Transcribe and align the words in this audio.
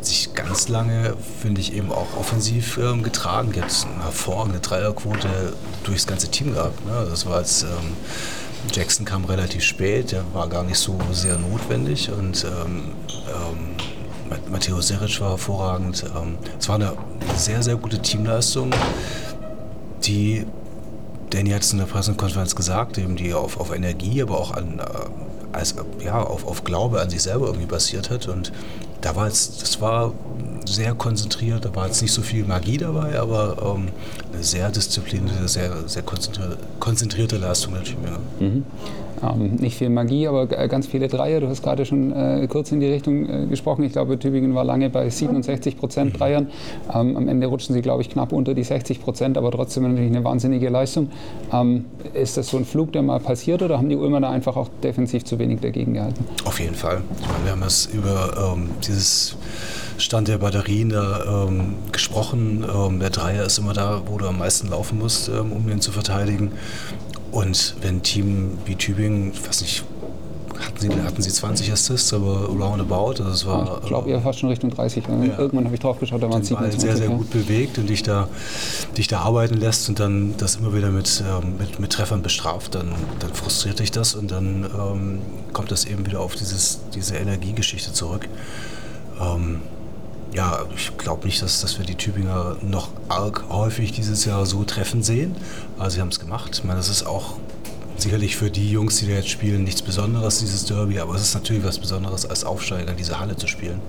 sich 0.00 0.34
ganz 0.34 0.68
lange, 0.68 1.14
finde 1.40 1.60
ich, 1.60 1.74
eben 1.74 1.92
auch 1.92 2.16
offensiv 2.18 2.76
ähm, 2.78 3.04
getragen. 3.04 3.52
Die 3.52 3.62
hat 3.62 3.72
eine 3.94 4.04
hervorragende 4.04 4.58
Dreierquote 4.58 5.52
durchs 5.84 6.06
ganze 6.06 6.28
Team 6.28 6.54
gehabt. 6.54 6.84
Ne? 6.84 7.06
Das 7.08 7.24
war 7.24 7.38
jetzt 7.38 7.62
ähm, 7.62 7.96
Jackson 8.72 9.04
kam 9.04 9.24
relativ 9.24 9.62
spät, 9.62 10.12
der 10.12 10.24
war 10.32 10.48
gar 10.48 10.64
nicht 10.64 10.78
so 10.78 10.98
sehr 11.12 11.38
notwendig 11.38 12.10
und 12.10 12.44
ähm, 12.44 12.82
ähm, 13.28 14.40
Matteo 14.50 14.80
Seric 14.80 15.20
war 15.20 15.30
hervorragend. 15.30 16.04
Ähm, 16.16 16.36
es 16.58 16.68
war 16.68 16.76
eine 16.76 16.92
sehr, 17.36 17.62
sehr 17.62 17.76
gute 17.76 18.00
Teamleistung, 18.00 18.70
die 20.04 20.46
Danny 21.30 21.50
hat 21.50 21.62
es 21.62 21.72
in 21.72 21.78
der 21.78 21.86
Pressekonferenz 21.86 22.54
gesagt, 22.54 22.98
eben 22.98 23.16
die 23.16 23.34
auf, 23.34 23.60
auf 23.60 23.74
Energie, 23.74 24.22
aber 24.22 24.38
auch 24.38 24.52
an, 24.52 24.78
äh, 24.78 25.56
als, 25.56 25.74
ja, 26.02 26.22
auf, 26.22 26.46
auf 26.46 26.64
Glaube 26.64 27.00
an 27.00 27.10
sich 27.10 27.22
selber 27.22 27.46
irgendwie 27.46 27.66
basiert 27.66 28.10
hat. 28.10 28.28
Und 28.28 28.52
da 29.00 29.14
war 29.14 29.26
jetzt, 29.26 29.62
das 29.62 29.80
war 29.80 30.12
sehr 30.72 30.94
konzentriert, 30.94 31.64
da 31.64 31.74
war 31.74 31.86
jetzt 31.86 32.02
nicht 32.02 32.12
so 32.12 32.22
viel 32.22 32.44
Magie 32.44 32.76
dabei, 32.76 33.18
aber 33.18 33.74
ähm, 33.76 33.88
eine 34.32 34.42
sehr 34.42 34.70
disziplinierte, 34.70 35.48
sehr, 35.48 35.88
sehr 35.88 36.02
konzentrierte, 36.02 36.56
konzentrierte 36.80 37.38
Leistung 37.38 37.74
der 37.74 37.84
Tübinger. 37.84 38.18
Mhm. 38.40 38.64
Ähm, 39.22 39.56
nicht 39.56 39.76
viel 39.76 39.90
Magie, 39.90 40.28
aber 40.28 40.46
ganz 40.46 40.86
viele 40.86 41.08
Dreier. 41.08 41.40
Du 41.40 41.48
hast 41.48 41.62
gerade 41.62 41.84
schon 41.84 42.12
äh, 42.12 42.46
kurz 42.48 42.72
in 42.72 42.80
die 42.80 42.86
Richtung 42.86 43.28
äh, 43.28 43.46
gesprochen. 43.46 43.82
Ich 43.84 43.92
glaube, 43.92 44.18
Tübingen 44.18 44.54
war 44.54 44.64
lange 44.64 44.90
bei 44.90 45.08
67 45.08 45.76
Prozent 45.76 46.12
mhm. 46.12 46.18
Dreiern. 46.18 46.46
Ähm, 46.92 47.16
am 47.16 47.28
Ende 47.28 47.46
rutschen 47.46 47.74
sie, 47.74 47.82
glaube 47.82 48.02
ich, 48.02 48.10
knapp 48.10 48.32
unter 48.32 48.54
die 48.54 48.62
60 48.62 49.02
Prozent, 49.02 49.38
aber 49.38 49.50
trotzdem 49.50 49.84
natürlich 49.84 50.10
eine 50.10 50.24
wahnsinnige 50.24 50.68
Leistung. 50.68 51.10
Ähm, 51.52 51.86
ist 52.14 52.36
das 52.36 52.48
so 52.48 52.56
ein 52.56 52.64
Flug, 52.64 52.92
der 52.92 53.02
mal 53.02 53.20
passiert 53.20 53.62
oder 53.62 53.78
haben 53.78 53.88
die 53.88 53.96
Ulmer 53.96 54.20
da 54.20 54.30
einfach 54.30 54.56
auch 54.56 54.68
defensiv 54.82 55.24
zu 55.24 55.38
wenig 55.38 55.60
dagegen 55.60 55.94
gehalten? 55.94 56.24
Auf 56.44 56.60
jeden 56.60 56.74
Fall. 56.74 57.02
Meine, 57.20 57.44
wir 57.44 57.52
haben 57.52 57.62
es 57.62 57.86
über 57.86 58.54
ähm, 58.54 58.70
dieses 58.86 59.36
Stand 59.98 60.28
der 60.28 60.38
Batterien 60.38 60.90
da 60.90 61.46
ähm, 61.46 61.74
gesprochen. 61.92 62.64
Ähm, 62.72 63.00
der 63.00 63.10
Dreier 63.10 63.44
ist 63.44 63.58
immer 63.58 63.72
da, 63.72 64.02
wo 64.06 64.16
du 64.18 64.26
am 64.26 64.38
meisten 64.38 64.68
laufen 64.68 64.98
musst, 64.98 65.28
ähm, 65.28 65.52
um 65.52 65.66
den 65.66 65.80
zu 65.80 65.92
verteidigen. 65.92 66.52
Und 67.30 67.74
wenn 67.82 67.96
ein 67.96 68.02
Team 68.02 68.58
wie 68.64 68.76
Tübingen, 68.76 69.32
ich 69.32 69.46
weiß 69.46 69.60
nicht, 69.60 69.84
hatten 70.60 70.78
sie, 70.80 71.02
hatten 71.02 71.22
sie 71.22 71.30
20 71.30 71.72
Assists, 71.72 72.12
aber 72.12 72.46
roundabout. 72.46 73.22
Also 73.22 73.30
es 73.30 73.46
war, 73.46 73.80
ich 73.82 73.88
glaube 73.88 74.10
eher 74.10 74.20
fast 74.20 74.40
schon 74.40 74.48
Richtung 74.48 74.70
30. 74.70 75.04
Ja. 75.06 75.38
Irgendwann 75.38 75.64
habe 75.64 75.74
ich 75.74 75.80
drauf 75.80 75.98
geschaut, 75.98 76.22
da 76.22 76.30
waren 76.30 76.42
es 76.42 76.48
27. 76.48 76.80
sehr, 76.80 76.96
sehr 76.96 77.08
gut 77.08 77.30
bewegt 77.30 77.78
und 77.78 77.88
dich 77.88 78.02
da, 78.02 78.28
dich 78.96 79.08
da 79.08 79.20
arbeiten 79.20 79.54
lässt 79.54 79.88
und 79.88 80.00
dann 80.00 80.34
das 80.38 80.56
immer 80.56 80.74
wieder 80.74 80.90
mit, 80.90 81.22
ähm, 81.26 81.54
mit, 81.58 81.78
mit 81.78 81.92
Treffern 81.92 82.22
bestraft, 82.22 82.74
dann, 82.74 82.92
dann 83.18 83.32
frustriert 83.34 83.78
dich 83.78 83.90
das 83.90 84.14
und 84.14 84.30
dann 84.30 84.64
ähm, 84.64 85.18
kommt 85.52 85.70
das 85.70 85.84
eben 85.84 86.06
wieder 86.06 86.20
auf 86.20 86.34
dieses, 86.34 86.80
diese 86.94 87.16
Energiegeschichte 87.16 87.92
zurück. 87.92 88.28
Ähm, 89.20 89.60
ja, 90.34 90.64
ich 90.74 90.96
glaube 90.98 91.26
nicht, 91.26 91.42
dass, 91.42 91.60
dass 91.60 91.78
wir 91.78 91.86
die 91.86 91.94
Tübinger 91.94 92.56
noch 92.62 92.88
arg 93.08 93.44
häufig 93.48 93.92
dieses 93.92 94.24
Jahr 94.24 94.46
so 94.46 94.64
treffen 94.64 95.02
sehen. 95.02 95.34
Aber 95.78 95.90
sie 95.90 96.00
haben 96.00 96.08
es 96.08 96.20
gemacht. 96.20 96.50
Ich 96.54 96.64
meine, 96.64 96.78
das 96.78 96.88
ist 96.88 97.06
auch 97.06 97.36
sicherlich 97.96 98.36
für 98.36 98.50
die 98.50 98.70
Jungs, 98.70 98.98
die 98.98 99.06
da 99.06 99.14
jetzt 99.14 99.28
spielen, 99.30 99.64
nichts 99.64 99.82
Besonderes, 99.82 100.38
dieses 100.38 100.64
Derby. 100.66 101.00
Aber 101.00 101.14
es 101.14 101.22
ist 101.22 101.34
natürlich 101.34 101.64
was 101.64 101.78
Besonderes, 101.78 102.26
als 102.26 102.44
Aufsteiger 102.44 102.92
diese 102.92 103.18
Halle 103.18 103.36
zu 103.36 103.46
spielen, 103.46 103.80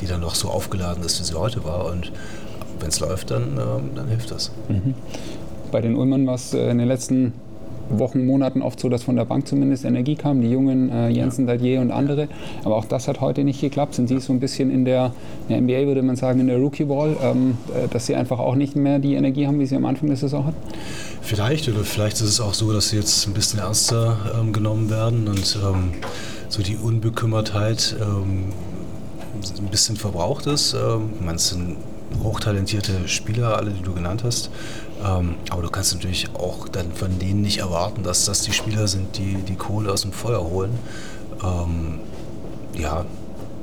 die 0.00 0.06
dann 0.06 0.20
noch 0.20 0.34
so 0.34 0.48
aufgeladen 0.48 1.04
ist, 1.04 1.20
wie 1.20 1.24
sie 1.24 1.34
heute 1.34 1.64
war. 1.64 1.86
Und 1.86 2.12
wenn 2.80 2.88
es 2.88 3.00
läuft, 3.00 3.30
dann, 3.30 3.58
ähm, 3.58 3.90
dann 3.94 4.08
hilft 4.08 4.30
das. 4.30 4.52
Mhm. 4.68 4.94
Bei 5.70 5.80
den 5.80 5.96
Ulmern 5.96 6.26
war 6.26 6.34
es 6.34 6.54
äh, 6.54 6.70
in 6.70 6.78
den 6.78 6.88
letzten 6.88 7.34
Wochen, 7.90 8.26
Monaten 8.26 8.62
oft 8.62 8.78
so, 8.80 8.88
dass 8.88 9.02
von 9.02 9.16
der 9.16 9.24
Bank 9.24 9.46
zumindest 9.46 9.84
Energie 9.84 10.16
kam, 10.16 10.40
die 10.40 10.50
jungen 10.50 10.90
äh, 10.90 11.08
Jensen, 11.08 11.46
Dadier 11.46 11.80
und 11.80 11.90
andere. 11.90 12.28
Aber 12.64 12.76
auch 12.76 12.84
das 12.84 13.08
hat 13.08 13.20
heute 13.20 13.44
nicht 13.44 13.60
geklappt. 13.60 13.94
Sind 13.94 14.08
Sie 14.08 14.18
so 14.20 14.32
ein 14.32 14.40
bisschen 14.40 14.70
in 14.70 14.84
der, 14.84 15.12
in 15.48 15.66
der 15.66 15.78
NBA, 15.78 15.86
würde 15.86 16.02
man 16.02 16.16
sagen, 16.16 16.40
in 16.40 16.48
der 16.48 16.58
Rookie-Wall, 16.58 17.16
ähm, 17.22 17.58
äh, 17.74 17.88
dass 17.88 18.06
Sie 18.06 18.14
einfach 18.14 18.38
auch 18.38 18.54
nicht 18.54 18.76
mehr 18.76 18.98
die 18.98 19.14
Energie 19.14 19.46
haben, 19.46 19.58
wie 19.60 19.66
Sie 19.66 19.76
am 19.76 19.86
Anfang 19.86 20.08
der 20.08 20.16
Saison 20.16 20.46
hatten? 20.46 20.56
Vielleicht, 21.20 21.68
oder 21.68 21.84
vielleicht 21.84 22.16
ist 22.16 22.28
es 22.28 22.40
auch 22.40 22.54
so, 22.54 22.72
dass 22.72 22.88
sie 22.88 22.96
jetzt 22.96 23.26
ein 23.26 23.34
bisschen 23.34 23.58
ernster 23.58 24.16
ähm, 24.40 24.52
genommen 24.52 24.88
werden 24.88 25.28
und 25.28 25.58
ähm, 25.62 25.92
so 26.48 26.62
die 26.62 26.76
Unbekümmertheit 26.76 27.96
ähm, 28.00 28.44
ein 29.58 29.68
bisschen 29.70 29.96
verbraucht 29.96 30.46
ist. 30.46 30.74
Ähm, 30.74 31.10
man 31.20 31.38
sind 31.38 31.76
hochtalentierte 32.22 33.06
Spieler, 33.06 33.56
alle, 33.56 33.70
die 33.70 33.82
du 33.82 33.92
genannt 33.92 34.24
hast. 34.24 34.50
Ähm, 35.04 35.36
aber 35.50 35.62
du 35.62 35.70
kannst 35.70 35.94
natürlich 35.94 36.28
auch 36.34 36.68
dann 36.68 36.92
von 36.92 37.18
denen 37.18 37.42
nicht 37.42 37.58
erwarten, 37.58 38.02
dass 38.02 38.24
das 38.24 38.42
die 38.42 38.52
Spieler 38.52 38.88
sind, 38.88 39.16
die 39.16 39.36
die 39.36 39.54
Kohle 39.54 39.92
aus 39.92 40.02
dem 40.02 40.12
Feuer 40.12 40.42
holen. 40.42 40.78
Ähm, 41.42 42.00
ja, 42.74 43.04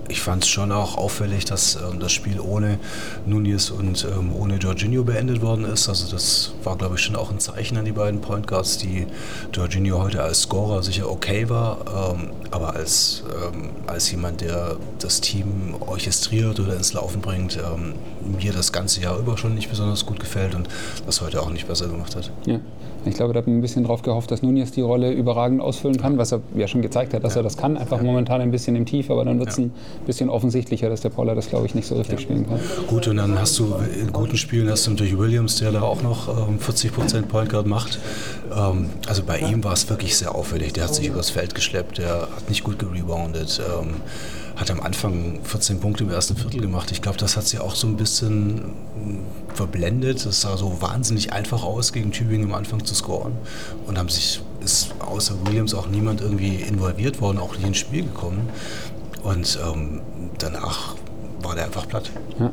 ich 0.07 0.21
fand 0.21 0.43
es 0.43 0.49
schon 0.49 0.71
auch 0.71 0.97
auffällig, 0.97 1.45
dass 1.45 1.75
ähm, 1.75 1.99
das 1.99 2.11
Spiel 2.11 2.39
ohne 2.39 2.79
Nunez 3.25 3.71
und 3.71 4.05
ähm, 4.05 4.35
ohne 4.35 4.57
Jorginho 4.57 5.03
beendet 5.03 5.41
worden 5.41 5.65
ist. 5.65 5.89
Also 5.89 6.11
das 6.11 6.53
war, 6.63 6.77
glaube 6.77 6.95
ich, 6.95 7.01
schon 7.01 7.15
auch 7.15 7.31
ein 7.31 7.39
Zeichen 7.39 7.77
an 7.77 7.85
die 7.85 7.91
beiden 7.91 8.21
Point 8.21 8.47
Guards, 8.47 8.77
die 8.77 9.07
Jorginho 9.53 10.01
heute 10.01 10.21
als 10.21 10.41
Scorer 10.41 10.83
sicher 10.83 11.09
okay 11.09 11.49
war, 11.49 12.13
ähm, 12.15 12.29
aber 12.51 12.75
als, 12.75 13.23
ähm, 13.29 13.69
als 13.87 14.11
jemand, 14.11 14.41
der 14.41 14.77
das 14.99 15.21
Team 15.21 15.75
orchestriert 15.79 16.59
oder 16.59 16.75
ins 16.75 16.93
Laufen 16.93 17.21
bringt, 17.21 17.57
ähm, 17.57 17.93
mir 18.39 18.53
das 18.53 18.71
ganze 18.71 19.01
Jahr 19.01 19.17
über 19.17 19.37
schon 19.37 19.55
nicht 19.55 19.69
besonders 19.69 20.05
gut 20.05 20.19
gefällt 20.19 20.55
und 20.55 20.67
das 21.05 21.21
heute 21.21 21.41
auch 21.41 21.49
nicht 21.49 21.67
besser 21.67 21.87
gemacht 21.87 22.15
hat. 22.15 22.31
Ja. 22.45 22.59
Ich 23.07 23.15
glaube, 23.15 23.33
da 23.33 23.39
hat 23.39 23.47
man 23.47 23.57
ein 23.57 23.61
bisschen 23.61 23.83
darauf 23.83 24.01
gehofft, 24.01 24.31
dass 24.31 24.41
Nunez 24.41 24.71
die 24.71 24.81
Rolle 24.81 25.11
überragend 25.11 25.61
ausfüllen 25.61 25.97
kann, 25.97 26.17
was 26.17 26.31
er 26.31 26.41
ja 26.55 26.67
schon 26.67 26.81
gezeigt 26.81 27.13
hat, 27.13 27.23
dass 27.23 27.35
ja. 27.35 27.41
er 27.41 27.43
das 27.43 27.55
kann. 27.55 27.77
Einfach 27.77 27.97
ja. 27.97 28.03
momentan 28.03 28.41
ein 28.41 28.51
bisschen 28.51 28.75
im 28.75 28.85
Tief, 28.85 29.11
aber 29.11 29.25
dann 29.25 29.37
wird 29.37 29.49
es 29.49 29.57
ja. 29.57 29.65
ein 29.65 29.73
bisschen 30.05 30.29
offensichtlicher, 30.29 30.89
dass 30.89 31.01
der 31.01 31.09
Paula 31.09 31.35
das, 31.35 31.49
glaube 31.49 31.65
ich, 31.65 31.75
nicht 31.75 31.87
so 31.87 31.95
richtig 31.95 32.21
spielen 32.21 32.47
kann. 32.47 32.59
Gut, 32.87 33.07
und 33.07 33.17
dann 33.17 33.37
hast 33.39 33.57
du 33.59 33.75
in 33.99 34.11
guten 34.11 34.37
Spielen 34.37 34.69
hast 34.69 34.87
du 34.87 34.91
natürlich 34.91 35.17
Williams, 35.17 35.57
der 35.57 35.71
da 35.71 35.81
auch 35.81 36.01
noch 36.01 36.49
ähm, 36.49 36.59
40 36.59 36.93
Prozent 36.93 37.27
Point 37.27 37.49
Guard 37.49 37.67
macht. 37.67 37.99
Ähm, 38.55 38.89
also 39.07 39.23
bei 39.23 39.39
ihm 39.39 39.63
war 39.63 39.73
es 39.73 39.89
wirklich 39.89 40.17
sehr 40.17 40.35
auffällig. 40.35 40.73
Der 40.73 40.85
hat 40.85 40.95
sich 40.95 41.07
übers 41.07 41.29
Feld 41.29 41.55
geschleppt, 41.55 41.97
der 41.97 42.21
hat 42.35 42.49
nicht 42.49 42.63
gut 42.63 42.79
gereboundet. 42.79 43.61
Ähm, 43.67 43.95
hat 44.55 44.71
am 44.71 44.79
Anfang 44.79 45.39
14 45.43 45.79
Punkte 45.79 46.05
im 46.05 46.09
ersten 46.09 46.35
Viertel 46.35 46.61
gemacht. 46.61 46.91
Ich 46.91 47.01
glaube, 47.01 47.17
das 47.17 47.35
hat 47.35 47.45
sie 47.45 47.59
auch 47.59 47.75
so 47.75 47.87
ein 47.87 47.97
bisschen 47.97 48.73
verblendet. 49.53 50.25
Es 50.25 50.41
sah 50.41 50.55
so 50.55 50.81
wahnsinnig 50.81 51.33
einfach 51.33 51.63
aus, 51.63 51.91
gegen 51.91 52.11
Tübingen 52.11 52.49
am 52.49 52.55
Anfang 52.55 52.83
zu 52.85 52.95
scoren. 52.95 53.33
Und 53.85 53.97
haben 53.97 54.09
sich, 54.09 54.41
ist 54.63 54.95
außer 54.99 55.35
Williams 55.45 55.73
auch 55.73 55.87
niemand 55.87 56.21
irgendwie 56.21 56.55
involviert 56.55 57.19
worden, 57.19 57.37
auch 57.39 57.55
nicht 57.57 57.67
ins 57.67 57.77
Spiel 57.77 58.03
gekommen. 58.03 58.49
Und 59.25 59.59
ähm, 59.65 60.01
danach 60.37 60.95
war 61.41 61.55
der 61.55 61.65
einfach 61.65 61.87
platt. 61.87 62.11
Ja. 62.39 62.51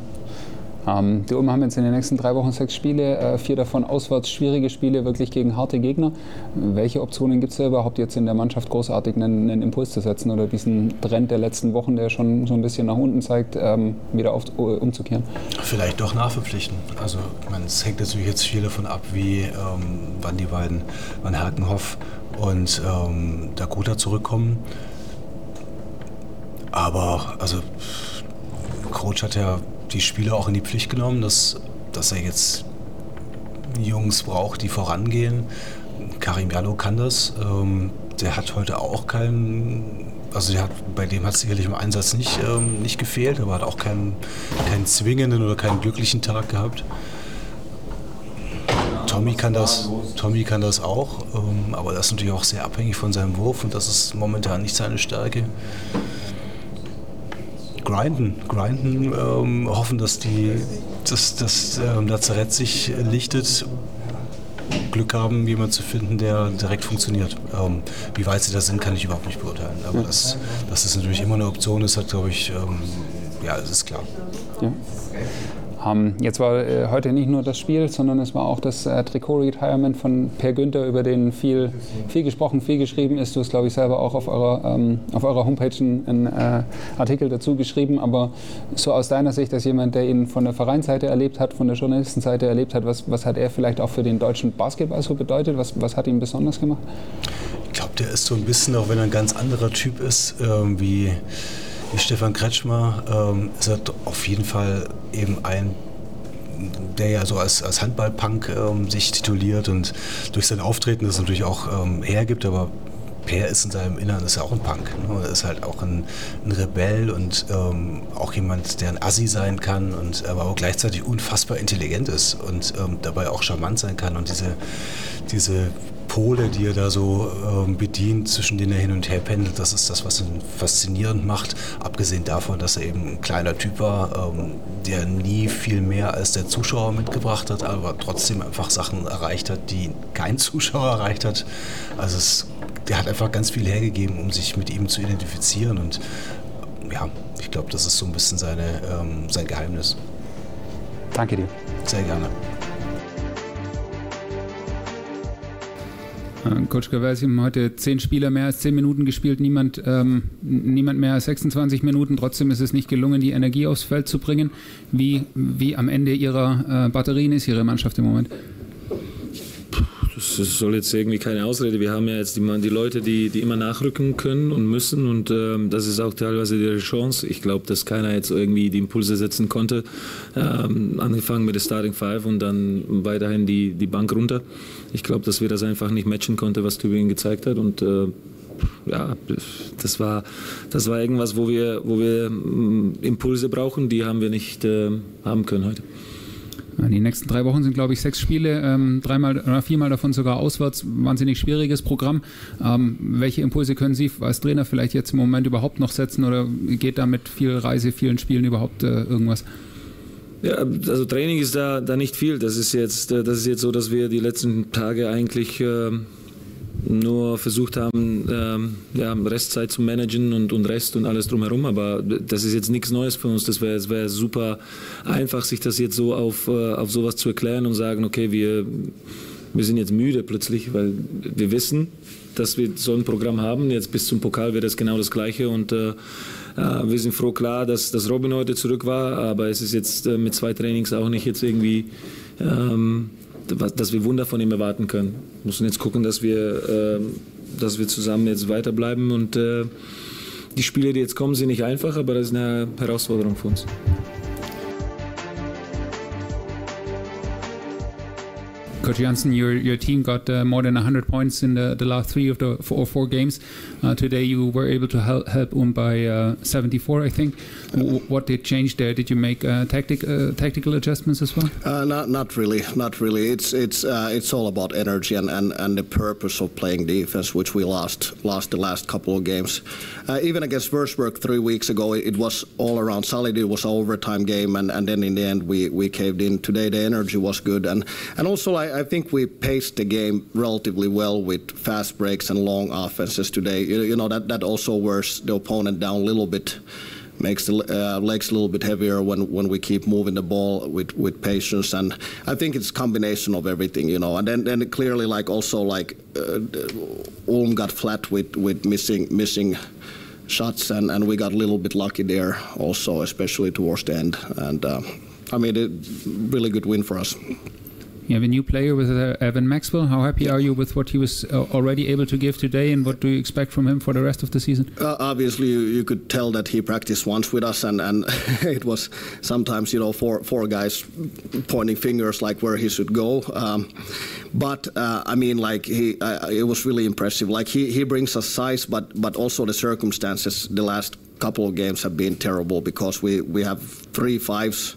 Ähm, 0.87 1.25
die 1.27 1.35
Ulmer 1.35 1.53
haben 1.53 1.63
jetzt 1.63 1.77
in 1.77 1.85
den 1.85 1.93
nächsten 1.93 2.17
drei 2.17 2.35
Wochen 2.35 2.51
sechs 2.51 2.75
Spiele, 2.75 3.17
äh, 3.17 3.39
vier 3.39 3.57
davon 3.57 3.85
auswärts 3.85 4.31
schwierige 4.31 4.69
Spiele, 4.69 5.05
wirklich 5.05 5.31
gegen 5.31 5.57
harte 5.57 5.79
Gegner. 5.79 6.13
Welche 6.55 7.01
Optionen 7.03 7.41
gibt 7.41 7.53
es 7.53 7.59
da 7.59 7.67
überhaupt 7.67 7.99
jetzt 7.99 8.17
in 8.17 8.25
der 8.25 8.35
Mannschaft 8.35 8.69
großartig 8.69 9.15
einen, 9.15 9.51
einen, 9.51 9.63
Impuls 9.63 9.91
zu 9.91 10.01
setzen 10.01 10.31
oder 10.31 10.47
diesen 10.47 11.01
Trend 11.01 11.31
der 11.31 11.39
letzten 11.39 11.73
Wochen, 11.73 11.95
der 11.95 12.11
schon 12.11 12.47
so 12.47 12.55
ein 12.55 12.63
bisschen 12.63 12.87
nach 12.87 12.97
unten 12.97 13.23
zeigt, 13.23 13.57
ähm, 13.57 13.97
wieder 14.13 14.33
auf, 14.33 14.45
umzukehren? 14.57 15.23
Vielleicht 15.61 16.01
doch 16.01 16.15
nachverpflichten. 16.15 16.77
Also 17.01 17.19
es 17.65 17.85
hängt 17.85 18.01
natürlich 18.01 18.27
jetzt 18.27 18.43
viel 18.43 18.63
davon 18.63 18.87
ab, 18.87 19.03
wie 19.13 19.43
ähm, 19.43 19.51
wann 20.21 20.37
die 20.37 20.47
beiden, 20.47 20.83
wann 21.23 21.35
Herkenhoff 21.35 21.97
und 22.41 22.83
ähm, 22.85 23.51
Dakota 23.55 23.97
zurückkommen. 23.97 24.59
Aber 26.83 27.37
also 27.39 27.63
Coach 28.91 29.23
hat 29.23 29.37
ja 29.37 29.61
die 29.93 30.01
Spieler 30.01 30.35
auch 30.35 30.49
in 30.49 30.55
die 30.55 30.61
Pflicht 30.61 30.91
genommen, 30.91 31.21
dass, 31.21 31.61
dass 31.93 32.11
er 32.11 32.21
jetzt 32.21 32.65
Jungs 33.81 34.25
braucht, 34.25 34.63
die 34.63 34.69
vorangehen. 34.69 35.45
Karim 36.19 36.51
Jallo 36.51 36.75
kann 36.75 36.97
das. 36.97 37.35
Ähm, 37.41 37.93
der 38.21 38.37
hat 38.37 38.57
heute 38.57 38.81
auch 38.81 39.07
keinen, 39.07 40.13
also 40.35 40.59
hat, 40.59 40.71
bei 40.97 41.07
dem 41.07 41.25
hat 41.25 41.35
es 41.35 41.41
sicherlich 41.41 41.67
im 41.67 41.75
Einsatz 41.75 42.15
nicht, 42.15 42.41
ähm, 42.45 42.83
nicht 42.83 42.99
gefehlt, 42.99 43.39
aber 43.39 43.55
hat 43.55 43.63
auch 43.63 43.77
keinen, 43.77 44.17
keinen 44.69 44.85
zwingenden 44.85 45.41
oder 45.41 45.55
keinen 45.55 45.81
glücklichen 45.81 46.21
Tag 46.21 46.49
gehabt. 46.49 46.83
Tommy 49.07 49.35
kann 49.35 49.53
das, 49.53 49.89
Tommy 50.17 50.43
kann 50.43 50.63
das 50.63 50.81
auch, 50.81 51.27
ähm, 51.35 51.75
aber 51.75 51.93
das 51.93 52.07
ist 52.07 52.13
natürlich 52.13 52.33
auch 52.33 52.45
sehr 52.45 52.65
abhängig 52.65 52.97
von 52.97 53.13
seinem 53.13 53.37
Wurf 53.37 53.63
und 53.63 53.73
das 53.73 53.89
ist 53.89 54.15
momentan 54.15 54.63
nicht 54.63 54.75
seine 54.75 54.99
Stärke 54.99 55.45
grinden, 57.93 58.35
grinden, 58.49 59.13
ähm, 59.13 59.69
hoffen, 59.69 59.99
dass 59.99 60.19
die, 60.19 60.53
dass 61.09 61.37
das 61.37 61.79
ähm, 61.79 62.09
Lazarett 62.09 62.53
sich 62.53 62.93
lichtet. 63.11 63.67
Glück 64.91 65.13
haben, 65.15 65.47
jemanden 65.47 65.73
zu 65.73 65.83
finden, 65.83 66.17
der 66.19 66.49
direkt 66.49 66.85
funktioniert. 66.85 67.37
Ähm, 67.55 67.83
wie 68.15 68.25
weit 68.25 68.43
sie 68.43 68.53
da 68.53 68.61
sind, 68.61 68.81
kann 68.81 68.95
ich 68.95 69.05
überhaupt 69.05 69.27
nicht 69.27 69.41
beurteilen. 69.41 69.77
Aber 69.87 70.03
das, 70.03 70.39
dass 70.71 70.85
das 70.85 70.97
natürlich 70.97 71.21
immer 71.21 71.35
eine 71.35 71.47
Option 71.47 71.83
ist, 71.83 71.97
hat, 71.97 72.09
glaube 72.09 72.31
ich, 72.31 72.51
ähm, 72.51 72.79
ja, 73.45 73.57
das 73.59 73.71
ist 73.71 73.87
klar. 73.87 74.03
Ja. 74.61 74.73
Ähm, 75.85 76.15
jetzt 76.21 76.41
war 76.41 76.67
äh, 76.67 76.89
heute 76.91 77.13
nicht 77.13 77.29
nur 77.29 77.43
das 77.43 77.59
Spiel, 77.59 77.89
sondern 77.89 78.19
es 78.21 78.35
war 78.35 78.45
auch 78.45 78.61
das 78.61 78.87
äh, 78.87 79.03
Trikot-Retirement 79.03 79.97
von 79.97 80.31
Per 80.39 80.53
Günther, 80.53 80.87
über 80.87 81.03
den 81.03 81.33
viel, 81.33 81.73
viel 82.09 82.23
gesprochen, 82.23 82.61
viel 82.61 82.79
geschrieben 82.79 83.19
ist. 83.19 83.35
Du 83.35 83.41
hast, 83.41 83.51
glaube 83.51 83.67
ich, 83.67 83.75
selber 83.75 83.99
auch 83.99 84.15
auf 84.15 84.29
eurer, 84.29 84.75
ähm, 84.75 85.01
auf 85.13 85.25
eurer 85.25 85.45
Homepage 85.45 85.75
einen, 85.79 86.27
äh, 86.27 86.63
Artikel 86.99 87.29
dazu 87.29 87.57
geschrieben. 87.57 87.99
Aber 87.99 88.31
so 88.75 88.93
aus 88.93 89.09
deiner 89.09 89.33
Sicht, 89.33 89.53
als 89.53 89.65
jemand, 89.65 89.95
der 89.95 90.05
ihn 90.05 90.27
von 90.27 90.45
der 90.45 90.53
Vereinsseite 90.53 91.07
erlebt 91.07 91.41
hat, 91.41 91.55
von 91.55 91.67
der 91.67 91.77
Journalistenseite 91.77 92.47
erlebt 92.47 92.75
hat, 92.75 92.85
was, 92.85 93.11
was 93.11 93.27
hat 93.27 93.37
er 93.37 93.51
vielleicht 93.51 93.81
auch 93.81 93.91
für 93.91 94.03
den 94.03 94.19
deutschen 94.19 94.53
Basketball 94.53 95.03
so 95.03 95.15
bedeutet? 95.15 95.57
Was, 95.57 95.81
was 95.81 95.97
hat 95.97 96.07
ihn 96.07 96.21
besonders 96.21 96.61
gemacht? 96.61 96.81
Ich 97.67 97.73
glaube, 97.73 97.93
der 97.99 98.11
ist 98.11 98.27
so 98.27 98.35
ein 98.35 98.45
bisschen, 98.45 98.77
auch 98.77 98.89
wenn 98.89 98.99
er 98.99 99.05
ein 99.05 99.11
ganz 99.11 99.35
anderer 99.35 99.71
Typ 99.71 100.01
ist, 100.01 100.37
ähm, 100.41 100.79
wie 100.79 100.93
wie 100.93 101.13
Stefan 101.99 102.33
Kretschmer 102.33 103.05
ähm, 103.11 103.51
ist 103.59 103.71
auf 104.05 104.27
jeden 104.27 104.45
Fall 104.45 104.89
eben 105.13 105.45
ein 105.45 105.75
der 106.99 107.09
ja 107.09 107.27
so 107.27 107.39
als, 107.39 107.63
als 107.63 107.83
Handballpunk 107.83 108.49
ähm, 108.49 108.91
sich 108.91 109.11
tituliert 109.11 109.69
und 109.69 109.93
durch 110.33 110.47
sein 110.47 110.61
Auftreten 110.61 111.07
das 111.07 111.19
natürlich 111.19 111.45
auch 111.45 111.85
ähm, 111.85 112.03
hergibt, 112.03 112.45
aber 112.45 112.71
Per 113.27 113.47
ist 113.47 113.65
in 113.65 113.71
seinem 113.71 113.99
Inneren 113.99 114.25
ist 114.25 114.37
ja 114.37 114.43
auch 114.43 114.51
ein 114.51 114.59
Punk. 114.59 114.91
Ne? 115.09 115.23
Er 115.23 115.31
ist 115.31 115.45
halt 115.45 115.63
auch 115.63 115.81
ein, 115.83 116.05
ein 116.45 116.53
Rebell 116.53 117.09
und 117.11 117.47
ähm, 117.51 118.03
auch 118.17 118.33
jemand, 118.33 118.81
der 118.81 118.89
ein 118.89 119.03
Assi 119.03 119.29
sein 119.29 119.61
kann 119.61 119.95
und 119.95 120.27
aber 120.27 120.45
auch 120.45 120.57
gleichzeitig 120.57 121.05
unfassbar 121.05 121.59
intelligent 121.59 122.09
ist 122.09 122.35
und 122.35 122.75
ähm, 122.79 122.99
dabei 123.01 123.29
auch 123.29 123.43
charmant 123.43 123.79
sein 123.79 123.97
kann 123.97 124.17
und 124.17 124.29
diese, 124.29 124.57
diese 125.31 125.69
Pole, 126.13 126.51
die 126.51 126.67
er 126.67 126.75
da 126.75 126.91
so 126.91 127.33
ähm, 127.43 127.79
bedient, 127.79 128.29
zwischen 128.29 128.59
denen 128.59 128.73
er 128.73 128.79
hin 128.79 128.93
und 128.93 129.09
her 129.09 129.19
pendelt, 129.19 129.59
das 129.59 129.73
ist 129.73 129.89
das, 129.89 130.05
was 130.05 130.21
ihn 130.21 130.43
faszinierend 130.59 131.25
macht. 131.25 131.57
Abgesehen 131.81 132.25
davon, 132.25 132.59
dass 132.59 132.77
er 132.77 132.85
eben 132.85 133.09
ein 133.09 133.21
kleiner 133.23 133.57
Typ 133.57 133.81
war, 133.81 134.29
ähm, 134.29 134.57
der 134.85 135.07
nie 135.07 135.49
viel 135.49 135.81
mehr 135.81 136.13
als 136.13 136.33
der 136.33 136.47
Zuschauer 136.47 136.93
mitgebracht 136.93 137.49
hat, 137.49 137.63
aber 137.63 137.97
trotzdem 137.99 138.43
einfach 138.43 138.69
Sachen 138.69 139.07
erreicht 139.07 139.49
hat, 139.49 139.71
die 139.71 139.91
kein 140.13 140.37
Zuschauer 140.39 140.87
erreicht 140.87 141.25
hat. 141.25 141.47
Also 141.97 142.19
es, 142.19 142.47
der 142.89 142.99
hat 142.99 143.09
einfach 143.09 143.33
ganz 143.33 143.49
viel 143.49 143.67
hergegeben, 143.67 144.19
um 144.19 144.31
sich 144.31 144.59
mit 144.59 144.69
ihm 144.69 144.89
zu 144.91 145.01
identifizieren 145.01 145.79
und 145.79 145.99
ja, 146.93 147.09
ich 147.41 147.51
glaube, 147.51 147.71
das 147.73 147.87
ist 147.87 147.97
so 147.97 148.05
ein 148.05 148.13
bisschen 148.13 148.37
seine, 148.37 148.83
ähm, 148.83 149.31
sein 149.31 149.47
Geheimnis. 149.47 149.97
Danke 151.15 151.37
dir. 151.37 151.49
Sehr 151.87 152.03
gerne. 152.03 152.29
Coach 156.69 156.91
Gervais, 156.91 157.23
haben 157.23 157.41
heute 157.41 157.77
zehn 157.77 158.01
Spieler 158.01 158.31
mehr 158.31 158.47
als 158.47 158.61
zehn 158.61 158.75
Minuten 158.75 159.05
gespielt, 159.05 159.41
niemand, 159.41 159.83
ähm, 159.85 160.25
niemand 160.43 160.99
mehr 160.99 161.15
als 161.15 161.27
26 161.27 161.83
Minuten. 161.83 162.17
Trotzdem 162.17 162.51
ist 162.51 162.61
es 162.61 162.73
nicht 162.73 162.89
gelungen, 162.89 163.21
die 163.21 163.31
Energie 163.31 163.67
aufs 163.67 163.83
Feld 163.83 164.09
zu 164.09 164.19
bringen. 164.19 164.51
Wie, 164.91 165.25
wie 165.35 165.77
am 165.77 165.89
Ende 165.89 166.15
Ihrer 166.15 166.87
äh, 166.87 166.89
Batterien 166.89 167.33
ist 167.33 167.47
Ihre 167.47 167.65
Mannschaft 167.65 167.99
im 167.99 168.05
Moment? 168.05 168.29
Das 170.39 170.59
soll 170.59 170.75
jetzt 170.75 170.93
irgendwie 170.95 171.19
keine 171.19 171.45
Ausrede. 171.45 171.81
Wir 171.81 171.91
haben 171.91 172.09
ja 172.09 172.17
jetzt 172.17 172.37
die, 172.37 172.61
die 172.61 172.69
Leute, 172.69 173.01
die, 173.01 173.29
die 173.29 173.41
immer 173.41 173.57
nachrücken 173.57 174.17
können 174.17 174.53
und 174.53 174.67
müssen 174.67 175.07
und 175.07 175.31
ähm, 175.31 175.71
das 175.71 175.87
ist 175.87 176.01
auch 176.01 176.15
teilweise 176.15 176.57
ihre 176.57 176.79
Chance. 176.79 177.27
Ich 177.27 177.43
glaube, 177.43 177.67
dass 177.67 177.87
keiner 177.87 178.13
jetzt 178.13 178.31
irgendwie 178.31 178.71
die 178.71 178.79
Impulse 178.79 179.17
setzen 179.17 179.49
konnte. 179.49 179.85
Ähm, 180.37 181.01
angefangen 181.01 181.45
mit 181.45 181.55
der 181.55 181.61
Starting 181.61 181.93
Five 181.93 182.25
und 182.27 182.39
dann 182.39 182.85
weiterhin 183.05 183.47
die, 183.47 183.73
die 183.73 183.87
Bank 183.87 184.13
runter. 184.15 184.43
Ich 184.93 185.03
glaube, 185.03 185.25
dass 185.25 185.41
wir 185.41 185.49
das 185.49 185.63
einfach 185.63 185.91
nicht 185.91 186.07
matchen 186.07 186.37
konnte, 186.37 186.65
was 186.65 186.79
Tübingen 186.79 187.09
gezeigt 187.09 187.47
hat 187.47 187.59
und 187.59 187.83
äh, 187.83 188.07
ja, 188.87 189.17
das 189.81 190.01
war, 190.01 190.25
das 190.71 190.89
war 190.89 191.01
irgendwas, 191.01 191.37
wo 191.37 191.49
wir, 191.49 191.81
wo 191.85 191.99
wir 191.99 192.31
mm, 192.31 192.99
Impulse 193.03 193.49
brauchen, 193.49 193.89
die 193.89 194.05
haben 194.05 194.21
wir 194.21 194.31
nicht 194.31 194.65
äh, 194.65 194.91
haben 195.25 195.47
können 195.47 195.65
heute. 195.65 195.83
Die 196.91 197.01
nächsten 197.01 197.29
drei 197.29 197.45
Wochen 197.45 197.63
sind, 197.63 197.75
glaube 197.75 197.93
ich, 197.93 198.01
sechs 198.01 198.21
Spiele, 198.21 198.61
ähm, 198.63 199.01
dreimal 199.03 199.39
oder 199.39 199.63
viermal 199.63 199.91
davon 199.91 200.13
sogar 200.13 200.37
auswärts. 200.37 200.85
Wahnsinnig 200.87 201.39
schwieriges 201.39 201.83
Programm. 201.83 202.23
Ähm, 202.63 202.97
welche 203.01 203.43
Impulse 203.43 203.75
können 203.75 203.95
Sie 203.95 204.11
als 204.21 204.41
Trainer 204.41 204.65
vielleicht 204.65 204.95
jetzt 204.95 205.13
im 205.13 205.19
Moment 205.19 205.47
überhaupt 205.47 205.81
noch 205.81 205.91
setzen 205.91 206.25
oder 206.25 206.47
geht 206.69 206.99
da 206.99 207.07
mit 207.07 207.29
viel 207.29 207.57
Reise, 207.57 207.93
vielen 207.93 208.19
Spielen 208.19 208.45
überhaupt 208.45 208.83
äh, 208.83 209.03
irgendwas? 209.03 209.45
Ja, 210.43 210.57
also 210.57 211.05
Training 211.05 211.39
ist 211.39 211.55
da, 211.55 211.81
da 211.81 211.97
nicht 211.97 212.17
viel. 212.17 212.39
Das 212.39 212.57
ist 212.57 212.73
jetzt, 212.73 213.13
äh, 213.13 213.23
das 213.23 213.39
ist 213.39 213.47
jetzt 213.47 213.61
so, 213.61 213.71
dass 213.71 213.91
wir 213.91 214.09
die 214.09 214.19
letzten 214.19 214.73
Tage 214.73 215.09
eigentlich 215.09 215.61
äh, 215.61 215.91
nur 216.85 217.39
versucht 217.39 217.77
haben, 217.77 218.29
ähm, 218.31 218.75
ja, 218.95 219.13
Restzeit 219.13 219.71
zu 219.71 219.83
managen 219.83 220.33
und, 220.33 220.53
und 220.53 220.67
Rest 220.67 220.97
und 220.97 221.07
alles 221.07 221.29
drumherum. 221.29 221.65
Aber 221.65 222.03
das 222.03 222.45
ist 222.45 222.55
jetzt 222.55 222.71
nichts 222.71 222.91
Neues 222.91 223.17
für 223.17 223.29
uns. 223.29 223.45
Das 223.45 223.61
wäre 223.61 223.89
wär 223.89 224.09
super 224.09 224.59
einfach, 225.05 225.45
sich 225.45 225.61
das 225.61 225.79
jetzt 225.79 225.97
so 225.97 226.15
auf, 226.15 226.49
äh, 226.49 226.75
auf 226.75 226.91
sowas 226.91 227.17
zu 227.17 227.29
erklären 227.29 227.67
und 227.67 227.75
sagen, 227.75 228.05
okay, 228.05 228.33
wir, 228.33 228.67
wir 229.55 229.65
sind 229.65 229.77
jetzt 229.77 229.93
müde 229.93 230.23
plötzlich, 230.23 230.75
weil 230.75 230.93
wir 231.23 231.53
wissen, 231.53 231.89
dass 232.35 232.57
wir 232.57 232.71
so 232.75 232.95
ein 232.95 233.05
Programm 233.05 233.41
haben. 233.41 233.71
Jetzt 233.71 233.93
bis 233.93 234.07
zum 234.07 234.21
Pokal 234.21 234.55
wird 234.55 234.65
das 234.65 234.77
genau 234.77 234.97
das 234.99 235.11
Gleiche 235.11 235.49
und 235.49 235.71
äh, 235.73 235.91
äh 235.91 235.95
wir 236.57 236.99
sind 236.99 237.13
froh 237.13 237.33
klar, 237.33 237.65
dass, 237.67 237.91
dass 237.91 238.11
Robin 238.11 238.35
heute 238.35 238.55
zurück 238.55 238.87
war, 238.87 239.19
aber 239.19 239.49
es 239.49 239.61
ist 239.61 239.73
jetzt 239.73 240.07
äh, 240.07 240.19
mit 240.19 240.35
zwei 240.35 240.53
Trainings 240.53 240.93
auch 240.93 241.09
nicht 241.09 241.27
jetzt 241.27 241.43
irgendwie 241.43 241.85
ähm, 242.41 243.11
dass 243.49 243.93
wir 243.93 244.05
Wunder 244.05 244.27
von 244.27 244.41
ihm 244.41 244.53
erwarten 244.53 244.87
können. 244.87 245.15
Wir 245.43 245.49
müssen 245.49 245.65
jetzt 245.65 245.79
gucken, 245.79 246.03
dass 246.03 246.23
wir, 246.23 246.99
äh, 246.99 247.01
dass 247.59 247.79
wir 247.79 247.89
zusammen 247.89 248.27
jetzt 248.27 248.49
weiterbleiben 248.49 249.11
und 249.11 249.37
äh, 249.37 249.65
die 250.57 250.63
Spiele, 250.63 250.93
die 250.93 251.01
jetzt 251.01 251.17
kommen, 251.17 251.35
sind 251.35 251.49
nicht 251.49 251.65
einfach, 251.65 251.97
aber 251.97 252.15
das 252.15 252.29
ist 252.29 252.37
eine 252.37 252.69
Herausforderung 252.79 253.37
für 253.37 253.49
uns. 253.49 253.67
Coach 258.83 258.97
Janssen, 258.97 259.33
your 259.33 259.53
your 259.53 259.77
team 259.77 260.03
got 260.03 260.29
uh, 260.29 260.45
more 260.45 260.61
than 260.61 260.75
100 260.75 261.07
points 261.07 261.45
in 261.45 261.55
the, 261.55 261.77
the 261.77 261.85
last 261.85 262.11
three 262.11 262.29
of 262.29 262.39
the 262.39 262.57
four, 262.61 262.85
four 262.85 263.07
games. 263.07 263.39
Uh, 263.81 263.95
today 263.95 264.25
you 264.25 264.49
were 264.49 264.67
able 264.67 264.89
to 264.89 265.01
help, 265.01 265.29
help 265.29 265.55
um 265.55 265.73
by 265.73 266.05
uh, 266.05 266.35
74, 266.43 267.05
I 267.05 267.09
think. 267.09 267.37
W 267.71 268.01
what 268.09 268.27
did 268.27 268.45
change 268.45 268.77
there? 268.79 268.93
Did 268.93 269.09
you 269.09 269.15
make 269.15 269.45
uh, 269.45 269.67
tactic, 269.67 270.03
uh, 270.03 270.33
tactical 270.33 270.75
adjustments 270.75 271.23
as 271.23 271.37
well? 271.37 271.49
Uh, 271.65 271.85
not 271.85 272.09
not 272.09 272.37
really, 272.37 272.63
not 272.75 273.01
really. 273.01 273.31
It's 273.31 273.53
it's 273.53 273.85
it's 273.85 274.33
all 274.33 274.49
about 274.49 274.75
energy 274.75 275.15
and, 275.15 275.31
and, 275.31 275.53
and 275.53 275.79
the 275.79 275.85
purpose 275.85 276.41
of 276.41 276.55
playing 276.57 276.87
defense, 276.87 277.33
which 277.37 277.55
we 277.55 277.63
lost 277.65 278.25
lost 278.25 278.51
the 278.51 278.57
last 278.57 278.89
couple 278.89 279.17
of 279.17 279.23
games. 279.23 279.63
even 280.23 280.43
against 280.43 280.73
Würzburg 280.73 281.23
three 281.23 281.39
weeks 281.39 281.71
ago, 281.71 281.95
it, 281.95 282.05
it 282.05 282.17
was 282.17 282.45
all 282.59 282.79
around 282.81 283.05
solid. 283.05 283.39
It 283.39 283.49
was 283.49 283.65
an 283.65 283.71
overtime 283.71 284.25
game, 284.25 284.57
and, 284.57 284.71
and 284.73 284.89
then 284.89 285.05
in 285.05 285.15
the 285.15 285.25
end 285.25 285.45
we, 285.45 285.69
we 285.71 285.89
caved 285.89 286.21
in. 286.21 286.39
Today 286.39 286.69
the 286.69 286.83
energy 286.83 287.17
was 287.17 287.41
good, 287.41 287.65
and 287.65 287.85
and 288.17 288.27
also 288.27 288.57
I, 288.57 288.72
I 288.73 288.83
think 288.83 289.13
we 289.13 289.27
paced 289.27 289.77
the 289.77 289.85
game 289.85 290.31
relatively 290.35 290.89
well 290.89 291.23
with 291.23 291.51
fast 291.59 291.99
breaks 291.99 292.31
and 292.31 292.39
long 292.39 292.71
offenses 292.73 293.31
today. 293.31 293.63
You, 293.63 293.83
you 293.83 293.97
know 293.97 294.09
that 294.09 294.29
that 294.29 294.43
also 294.43 294.77
wears 294.77 295.21
the 295.21 295.35
opponent 295.35 295.81
down 295.81 295.97
a 295.97 296.05
little 296.05 296.27
bit 296.27 296.59
makes 297.21 297.47
the 297.47 297.55
uh, 297.55 298.01
legs 298.01 298.31
a 298.31 298.35
little 298.35 298.49
bit 298.49 298.63
heavier 298.63 299.01
when, 299.01 299.31
when 299.31 299.49
we 299.49 299.59
keep 299.59 299.87
moving 299.87 300.15
the 300.15 300.23
ball 300.23 300.69
with, 300.69 300.93
with 300.97 301.23
patience 301.23 301.73
and 301.73 301.93
I 302.27 302.35
think 302.35 302.57
it's 302.57 302.71
a 302.71 302.73
combination 302.73 303.35
of 303.35 303.47
everything 303.47 303.89
you 303.89 303.99
know 303.99 304.17
and 304.17 304.27
then, 304.27 304.43
then 304.45 304.69
clearly 304.71 305.07
like 305.07 305.31
also 305.31 305.61
like 305.61 305.97
uh, 306.17 306.41
Ulm 307.29 307.55
got 307.55 307.71
flat 307.71 308.11
with, 308.11 308.35
with 308.35 308.65
missing 308.65 309.07
missing 309.15 309.57
shots 310.27 310.71
and, 310.71 310.91
and 310.91 311.07
we 311.07 311.17
got 311.17 311.33
a 311.33 311.37
little 311.37 311.59
bit 311.59 311.77
lucky 311.77 312.03
there 312.03 312.39
also 312.57 313.03
especially 313.03 313.53
towards 313.53 313.85
the 313.85 313.95
end 313.95 314.17
and 314.39 314.65
uh, 314.65 314.81
I 315.33 315.39
mean 315.39 315.57
it 315.57 315.71
really 316.07 316.51
good 316.51 316.67
win 316.67 316.83
for 316.83 316.99
us. 316.99 317.15
You 318.13 318.17
have 318.17 318.25
a 318.25 318.29
new 318.29 318.43
player 318.43 318.75
with 318.75 318.91
uh, 318.91 319.17
Evan 319.25 319.49
Maxwell. 319.49 319.87
How 319.87 320.03
happy 320.03 320.29
are 320.29 320.39
you 320.39 320.53
with 320.53 320.77
what 320.77 320.91
he 320.91 320.99
was 320.99 321.25
uh, 321.33 321.45
already 321.55 321.89
able 321.89 322.05
to 322.05 322.19
give 322.19 322.37
today, 322.37 322.71
and 322.71 322.85
what 322.85 323.01
do 323.01 323.09
you 323.09 323.19
expect 323.19 323.53
from 323.53 323.67
him 323.67 323.81
for 323.81 323.95
the 323.95 324.03
rest 324.03 324.23
of 324.23 324.33
the 324.33 324.39
season? 324.39 324.71
Uh, 324.79 324.97
obviously, 325.01 325.47
you, 325.47 325.61
you, 325.61 325.83
could 325.83 326.11
tell 326.11 326.31
that 326.33 326.49
he 326.49 326.61
practiced 326.61 327.07
once 327.07 327.33
with 327.33 327.43
us, 327.43 327.65
and, 327.65 327.81
and 327.81 328.05
it 328.43 328.67
was 328.67 328.91
sometimes 329.23 329.73
you 329.73 329.81
know 329.81 329.93
four 329.93 330.23
four 330.25 330.47
guys 330.47 330.85
pointing 331.49 331.75
fingers 331.75 332.21
like 332.21 332.41
where 332.41 332.59
he 332.59 332.69
should 332.69 332.93
go. 332.93 333.25
Um, 333.33 333.71
but 334.35 334.69
uh, 334.77 335.05
I 335.07 335.15
mean, 335.15 335.39
like 335.39 335.65
he, 335.65 335.97
it 336.29 336.47
was 336.47 336.67
really 336.67 336.85
impressive. 336.85 337.31
Like 337.31 337.49
he, 337.49 337.73
he 337.73 337.83
brings 337.83 338.15
us 338.15 338.29
size, 338.29 338.67
but 338.67 338.93
but 339.01 339.17
also 339.17 339.47
the 339.47 339.55
circumstances. 339.55 340.49
The 340.49 340.63
last 340.63 340.99
couple 341.19 341.49
of 341.49 341.55
games 341.55 341.83
have 341.83 341.97
been 341.97 342.17
terrible 342.17 342.61
because 342.61 343.03
we 343.03 343.23
we 343.23 343.43
have 343.43 343.63
three 343.63 344.19
fives 344.19 344.77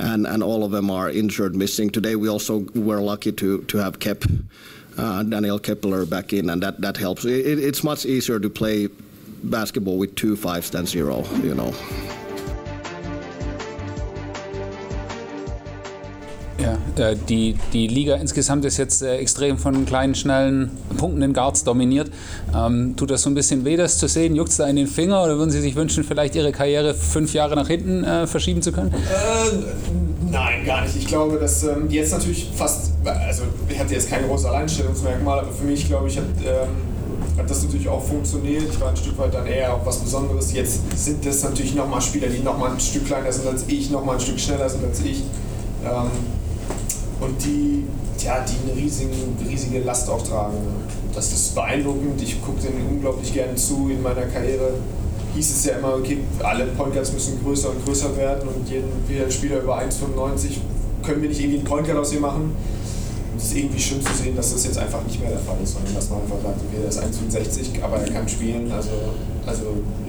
and, 0.00 0.26
and 0.26 0.42
all 0.42 0.64
of 0.64 0.70
them 0.70 0.90
are 0.90 1.10
injured, 1.10 1.54
missing. 1.54 1.90
Today 1.90 2.16
we 2.16 2.28
also 2.28 2.66
were 2.74 3.00
lucky 3.00 3.32
to, 3.32 3.62
to 3.64 3.78
have 3.78 3.98
kept 3.98 4.26
uh, 4.98 5.22
Daniel 5.22 5.58
Kepler 5.58 6.06
back 6.06 6.32
in, 6.32 6.50
and 6.50 6.62
that, 6.62 6.80
that 6.80 6.96
helps. 6.96 7.24
It, 7.24 7.58
it's 7.58 7.84
much 7.84 8.06
easier 8.06 8.40
to 8.40 8.50
play 8.50 8.88
basketball 9.42 9.98
with 9.98 10.14
two 10.16 10.36
fives 10.36 10.70
than 10.70 10.86
zero, 10.86 11.24
you 11.42 11.54
know. 11.54 11.74
Ja, 16.60 16.76
äh, 17.02 17.16
die, 17.16 17.56
die 17.72 17.86
Liga 17.86 18.16
insgesamt 18.16 18.64
ist 18.64 18.76
jetzt 18.76 19.02
äh, 19.02 19.16
extrem 19.16 19.56
von 19.56 19.86
kleinen, 19.86 20.14
schnellen, 20.14 20.70
punktenden 20.98 21.32
Guards 21.32 21.64
dominiert. 21.64 22.10
Ähm, 22.54 22.94
tut 22.96 23.10
das 23.10 23.22
so 23.22 23.30
ein 23.30 23.34
bisschen 23.34 23.64
weh, 23.64 23.76
das 23.76 23.98
zu 23.98 24.08
sehen? 24.08 24.36
Juckt 24.36 24.50
es 24.50 24.58
da 24.58 24.66
in 24.66 24.76
den 24.76 24.86
Finger 24.86 25.22
oder 25.22 25.38
würden 25.38 25.50
Sie 25.50 25.60
sich 25.60 25.74
wünschen, 25.74 26.04
vielleicht 26.04 26.34
Ihre 26.34 26.52
Karriere 26.52 26.94
fünf 26.94 27.32
Jahre 27.32 27.56
nach 27.56 27.68
hinten 27.68 28.04
äh, 28.04 28.26
verschieben 28.26 28.60
zu 28.60 28.72
können? 28.72 28.92
Äh, 28.92 30.30
nein, 30.30 30.64
gar 30.66 30.82
nicht. 30.82 30.96
Ich 30.96 31.06
glaube, 31.06 31.38
dass 31.38 31.64
ähm, 31.64 31.88
jetzt 31.88 32.12
natürlich 32.12 32.50
fast, 32.54 32.92
also 33.04 33.44
ich 33.68 33.78
hatte 33.78 33.94
jetzt 33.94 34.10
kein 34.10 34.26
großes 34.26 34.46
Alleinstellungsmerkmal, 34.46 35.40
aber 35.40 35.52
für 35.52 35.64
mich, 35.64 35.86
glaube 35.86 36.08
ich, 36.08 36.18
hat, 36.18 36.24
ähm, 36.44 37.38
hat 37.38 37.48
das 37.48 37.62
natürlich 37.62 37.88
auch 37.88 38.02
funktioniert. 38.02 38.64
Ich 38.70 38.78
war 38.80 38.90
ein 38.90 38.96
Stück 38.96 39.16
weit 39.18 39.32
dann 39.32 39.46
eher 39.46 39.72
auch 39.72 39.86
was 39.86 39.96
Besonderes. 39.98 40.52
Jetzt 40.52 40.80
sind 40.94 41.24
das 41.24 41.42
natürlich 41.42 41.74
nochmal 41.74 42.02
Spieler, 42.02 42.28
die 42.28 42.40
nochmal 42.40 42.72
ein 42.72 42.80
Stück 42.80 43.06
kleiner 43.06 43.32
sind 43.32 43.46
als 43.46 43.64
ich, 43.66 43.90
nochmal 43.90 44.16
ein 44.16 44.20
Stück 44.20 44.38
schneller 44.38 44.68
sind 44.68 44.84
als 44.84 45.00
ich. 45.00 45.22
Ähm, 45.84 46.10
und 47.20 47.44
die, 47.44 47.84
ja, 48.24 48.44
die 48.44 48.70
eine 48.70 48.80
riesige, 48.80 49.10
riesige 49.48 49.80
Last 49.80 50.08
auch 50.08 50.22
tragen. 50.22 50.56
Das 51.14 51.32
ist 51.32 51.54
beeindruckend. 51.54 52.20
Ich 52.22 52.40
gucke 52.42 52.60
denen 52.60 52.86
unglaublich 52.88 53.32
gerne 53.32 53.54
zu. 53.56 53.90
In 53.90 54.02
meiner 54.02 54.22
Karriere 54.22 54.74
hieß 55.34 55.50
es 55.50 55.64
ja 55.64 55.76
immer, 55.76 55.94
okay, 55.94 56.18
alle 56.42 56.66
Guards 56.66 57.12
müssen 57.12 57.42
größer 57.42 57.70
und 57.70 57.84
größer 57.84 58.16
werden 58.16 58.48
und 58.48 58.68
jeden, 58.68 58.90
Spieler 59.30 59.62
über 59.62 59.78
1,95 59.78 60.58
können 61.02 61.22
wir 61.22 61.28
nicht 61.28 61.40
irgendwie 61.40 61.58
einen 61.58 61.66
Point 61.66 61.86
Guard 61.86 61.98
aus 61.98 62.12
ihr 62.12 62.20
machen. 62.20 62.54
Und 63.32 63.38
es 63.38 63.44
ist 63.44 63.56
irgendwie 63.56 63.80
schön 63.80 64.04
zu 64.04 64.12
sehen, 64.12 64.36
dass 64.36 64.52
das 64.52 64.64
jetzt 64.64 64.78
einfach 64.78 65.02
nicht 65.04 65.20
mehr 65.20 65.30
der 65.30 65.38
Fall 65.38 65.56
ist, 65.62 65.74
sondern 65.74 65.94
dass 65.94 66.10
man 66.10 66.20
einfach 66.22 66.36
sagt, 66.42 66.60
okay, 66.60 66.80
der 66.80 66.88
ist 66.88 67.00
1,65, 67.00 67.82
aber 67.82 67.98
er 67.98 68.12
kann 68.12 68.28
spielen, 68.28 68.70
also, 68.72 68.90
also 69.46 69.62